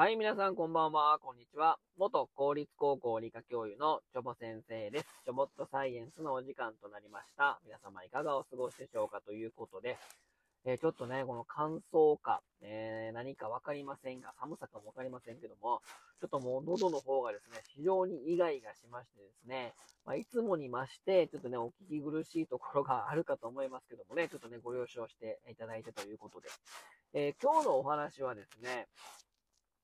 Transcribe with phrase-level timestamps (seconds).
[0.00, 1.78] はい、皆さんこんばんは、こんにちは。
[1.98, 5.04] 元公立高校理科教諭のチョボ先生です。
[5.26, 7.60] チョボットサイエンスのお時間となりました。
[7.66, 9.98] 皆様いかがお過ごしでしょうかということで、
[10.64, 15.82] えーちょっとね、この乾燥か、えー何かわかりませんが、寒さかもわかりませんけども、
[16.22, 19.74] ちょっともう喉の方がですね、非常にイガイガしましてですね、
[20.06, 26.48] まあ、いつもに増して、ちょっとね、お聞き苦しいところがあるかと思いますけどもね、ちょっとね、ご了承していただいてということで、
[27.12, 28.88] えー今日のお話はですね、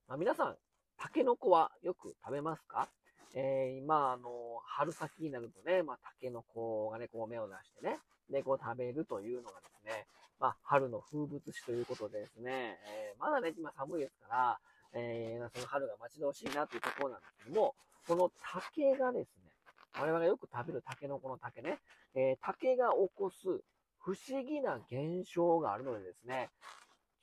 [0.07, 0.55] まあ、皆さん、
[0.97, 2.87] タケノコはよく食べますか？
[3.35, 4.29] えー今、あの、
[4.63, 7.99] 春先になるとね、まあ、タケノコがね、こう芽を出してね、
[8.31, 10.05] で、こう食べるというのがですね、
[10.39, 14.59] まあ、春の風物詩ということでですね、えーまだね、今寒いですから、
[14.93, 17.75] えーその春が待ち遠しいなというところなんですけども、
[18.07, 19.51] この竹がですね、
[19.99, 21.79] 我々がよく食べるタケノコの竹ね、
[22.15, 23.43] えー竹が起こす
[23.99, 26.49] 不思議な現象があるのでですね、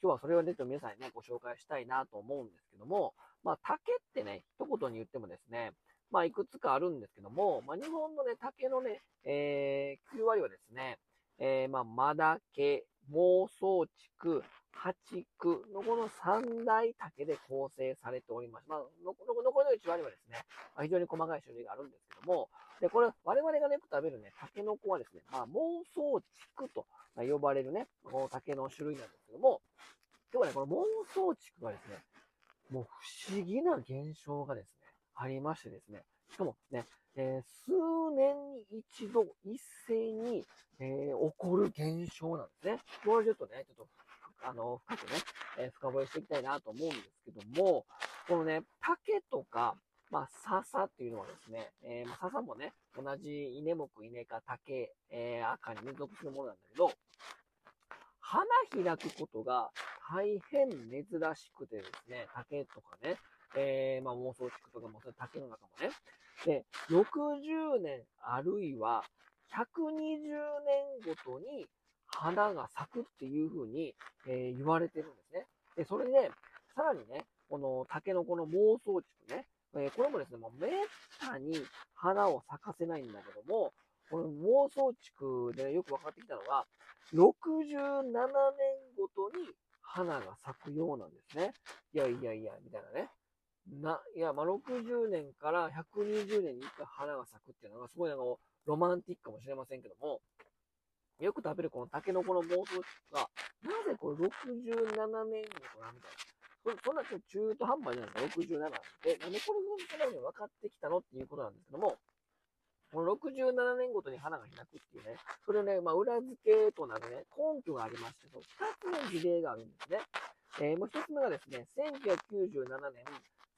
[0.05, 5.73] 今日はそれをね、ちょっと皆さんにね、ご紹介したいなと思うんですけども、まあ、竹ってね、一言に言ってもですね、
[6.11, 10.99] まあ、いくつかあるんですけども、まあ、日本のね、竹のね、えー、9割はですね、
[11.39, 13.87] えー、まあ、マダケ、妄想
[14.21, 14.95] 竹、八
[15.41, 18.69] 竹のこの三大竹で構成されております。
[18.69, 20.37] まあ、残りの1割はですね、
[20.77, 22.51] まあ、非常に細かい種類があるんですけども、
[22.83, 26.21] で、これ、我々がね、よく食べるね、タケノコはですね、まあ、妄想
[26.59, 26.85] 竹と
[27.17, 29.63] 呼ばれるね、この竹の種類なんですけども、
[30.35, 30.75] 今日はね、この妄
[31.15, 31.99] 想竹がですね、
[32.69, 32.87] もう
[33.29, 37.71] 不思議な現象がですね、ありましてですね、しかもね、えー数
[38.17, 38.35] 年
[38.73, 40.45] に一度一斉に、
[40.81, 42.81] えー起こる現象なんですね。
[43.05, 45.19] これちょっとね、ちょっと、あの、深くね、
[45.61, 47.87] えー深掘りしていきたいなと思うんですけども、
[48.27, 49.77] このね、竹とか、
[50.11, 56.91] まあ、笹っていうのはですね、えーまあ、笹もね、同じ稲目、稲科、竹、えー赤に連続するものなんだけど、
[58.35, 58.45] 花
[58.83, 59.71] 開くことが
[60.11, 61.05] 大変珍
[61.37, 63.17] しくてですね、竹とかね、
[63.57, 65.95] えー、まあ妄想竹とかも、それ竹の中もね。
[66.45, 69.05] で、60年あるいは
[69.55, 69.63] 120
[70.67, 71.67] 年ごとに
[72.09, 73.95] 花が咲くっていう風に、
[74.27, 75.47] えー言われてるんですね。
[75.77, 76.31] で、それで、ね、
[76.75, 79.47] さらにね、この竹のこの妄想竹ね、
[79.77, 80.71] えーこれもですね、もうめっ
[81.21, 81.55] たに
[81.95, 83.73] 花を咲かせないんだけども、
[84.11, 84.93] この妄想
[85.55, 86.67] 竹でよく分かってきたのが、
[87.13, 88.13] 67年
[88.97, 89.49] ごとに
[89.83, 91.53] 花が咲くようなんですね。
[91.93, 93.11] いやいやいや、みたいなね。
[93.81, 98.25] な、いや、まあ、60年から120年に1回花が咲くっていうのがすごいなんか
[98.67, 100.21] ロマンティックかもしれませんけども、
[101.21, 103.29] よく食べるこのタケノコの妄想竹が、
[103.63, 106.81] なぜこれ67年ごとなみたいな。
[106.83, 108.71] そんな中途半端じゃないですか、67なん
[109.05, 109.17] で。
[109.19, 111.99] なんでこれそんなに分かってきたのっていうことなんですけども、
[112.95, 119.99] この67年ごとに花が開くっていうね、それね、まあ、裏付けとなるね、根拠がありまして、その2つの事例があるんですね。
[120.61, 123.05] えーもう1つ目がですね、1997年、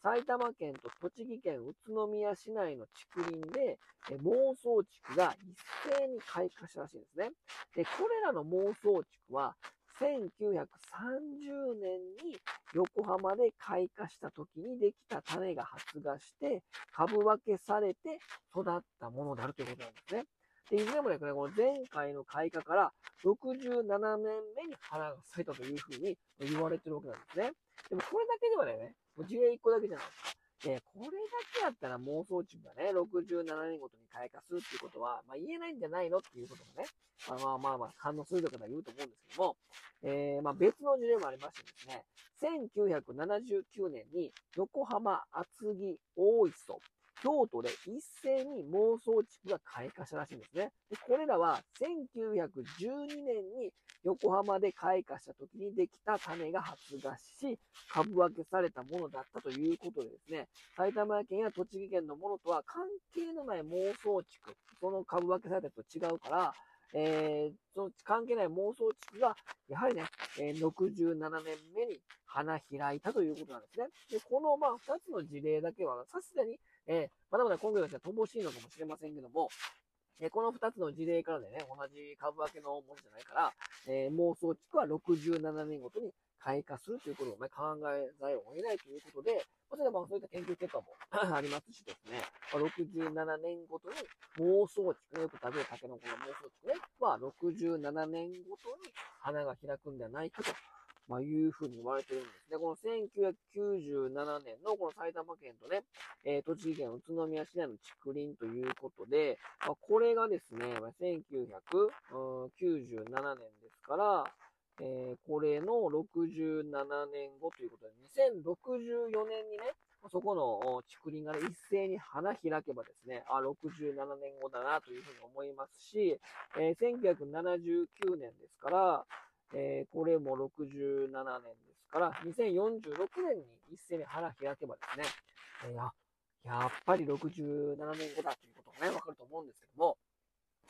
[0.03, 3.79] 埼玉県と栃木県宇都宮市内の竹林で、
[4.11, 7.31] えー妄想竹が一斉に開花したらしいんですね。
[7.75, 9.55] で、これらの妄想竹は、
[10.01, 12.39] 1930年に
[12.75, 16.63] 横浜で開花した時にできた種が発芽して、
[16.93, 18.19] 株分けされて
[18.55, 20.25] 育ったものであるということなんですね。
[20.71, 22.93] で、いずれもね、これこの前回の開花から
[23.25, 23.83] 67
[24.19, 24.27] 年
[24.57, 27.53] 目に花が咲いたというふうに言われてるわけなんですね。
[27.89, 30.46] でもこれだけではね、もう事例1個だけじゃないですか。
[30.67, 31.13] で、これだ
[31.55, 36.89] けやったら妄想中がね、67年ごとに開花するっていうことは、まあ言えないんじゃないのっていうことがね、
[37.29, 39.57] まあまあまあまあ反応するとかは言うと思うんですけども、
[40.03, 42.03] えー、まあ別の事例もありましてですね、
[42.43, 46.81] 1979年に横浜厚木大磯
[47.23, 50.71] 京都で一斉に妄想地区が開花したらしいんですね。
[50.91, 53.71] でこれらは1912年に
[54.05, 57.59] 横浜で開花した時にできた種が発芽し、
[57.91, 60.47] 株分けされたものだったということでですね、
[60.77, 62.85] 埼玉県や栃木県のものとは関
[63.15, 66.53] 係のない妄想地区、その株分けされたと違うから、
[66.95, 69.37] えー、その関係ない妄想地区が、
[69.69, 70.05] やはりね、
[70.39, 73.87] えー67年目に花開いたということなんですね。
[74.11, 79.49] で、この、まあ、二つの事例だけは、さすがに、えーまだまだ根拠とは乏しいのかもしれませんけども、
[80.21, 83.53] えーこの2つの事例からでね、同じ株分けのものじゃないから、
[83.89, 92.23] えー妄想地区は67年ごとに開花するということを、ね、考えざるを得ないということで、まあ、それでまあそういった研究結果も ありますしですね、
[92.53, 93.97] まあ、67年ごとに
[94.39, 100.51] 妄想地区、よく食べるタケノコの妄想地区ね、は67年ごとに花が開くんではないかと。
[101.09, 102.59] まあ、いうふうに言われてるんですね。
[102.59, 105.85] この1997年のこの埼玉県とね、
[106.25, 111.15] えー栃木県宇都宮市内の竹林ということで、まあ、これがですね、ま1997
[113.37, 114.25] 年ですから、
[114.81, 116.65] えー、これの67
[117.13, 117.93] 年後ということで、
[118.43, 119.73] 2064年にね、
[120.11, 126.21] そこの竹林がね、一斉に花開けばですね、あ、67年後だなというふうに思いますし、
[126.59, 129.05] えー、1979年ですから、
[129.55, 132.93] えー、これも67年ですから、2046
[133.27, 135.05] 年に一斉に花開けばですね、
[135.67, 135.91] えー、や
[136.45, 139.97] やっぱり67年後だということがね、わかると思うんですけども、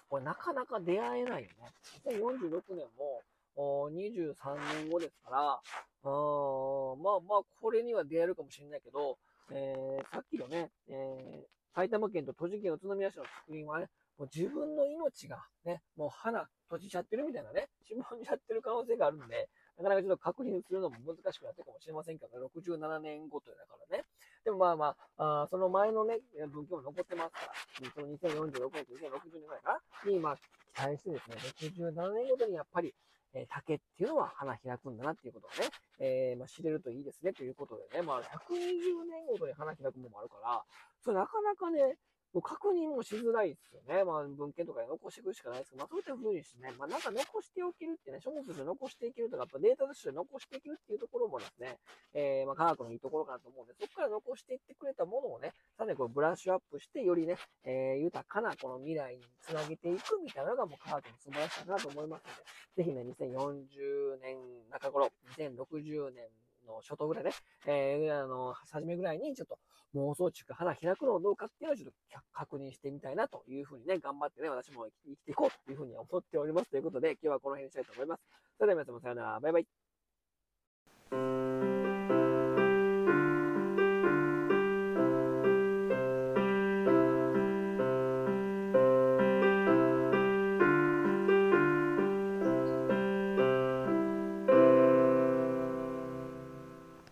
[0.08, 1.70] これなかなか出会えないよね。
[2.06, 3.20] 2046年も、
[3.56, 4.34] 23
[4.82, 5.60] 年後ですから、あ
[6.04, 9.18] まあまあ、これには出会えるかもしれないけど、
[9.50, 13.88] えー、さっきのね、えー、埼玉県と栃木県宇都宮市の竹林はね、
[14.18, 24.04] もう自分の命がね、もう花閉じちゃってるみたいなね、しぼんじゃってる可能性があるんで、なかなかちょっと確認するのも難しくなってるかもしれませんけど、ね、67年後というだからね。
[24.44, 27.52] でもまあまあ、あその前のね、文献も残ってますか
[27.84, 30.36] ら、その2046年と2060年ぐらいかなに、まあ、
[30.76, 31.36] 対してですね、
[31.72, 32.94] 67年ごとにやっぱり、
[33.32, 40.62] えー、竹っていうのは花開くんだなっていうことをね、えー、まあ、知れるといいですねということでね、まあ、120年ごとに花開くものもあるから、
[41.02, 41.96] それなかなかね、
[42.36, 44.04] もう確認もしづらいですよね。
[44.04, 51.80] まあ、文献とかで残していくしかないですけど、まあ、そういった風にしてね、まあ、なんか残しておけるってね、書物として残していけるとか、やっぱデータとして残していけるっていうところもですね、
[52.12, 62.28] えー、まあ、科学のいいところかなと思うんで、そこから残していってくれたものをね、さらにこうブラッシュアップして、よりね、えー、豊かなこの未来につなげていくみたいなのがもう科学の素晴らしさかなと思います
[62.76, 64.36] ので、ぜひね、2040年
[64.68, 65.08] 中頃、
[65.40, 66.28] 2060年
[66.66, 67.30] の初頭ぐらいね、
[67.66, 69.58] えー、あの、初めぐらいにちょっと
[69.94, 76.70] 妄想中花開くのをどうかっていうのをちょっと確認してみたいなというふうにね、頑張ってね、私も生きていこうというふうに思っております。
[76.70, 78.22] ということで、今日はこの辺にしたいと思います。
[78.58, 79.40] それでは皆様さようなら。
[79.40, 79.85] バイバイ。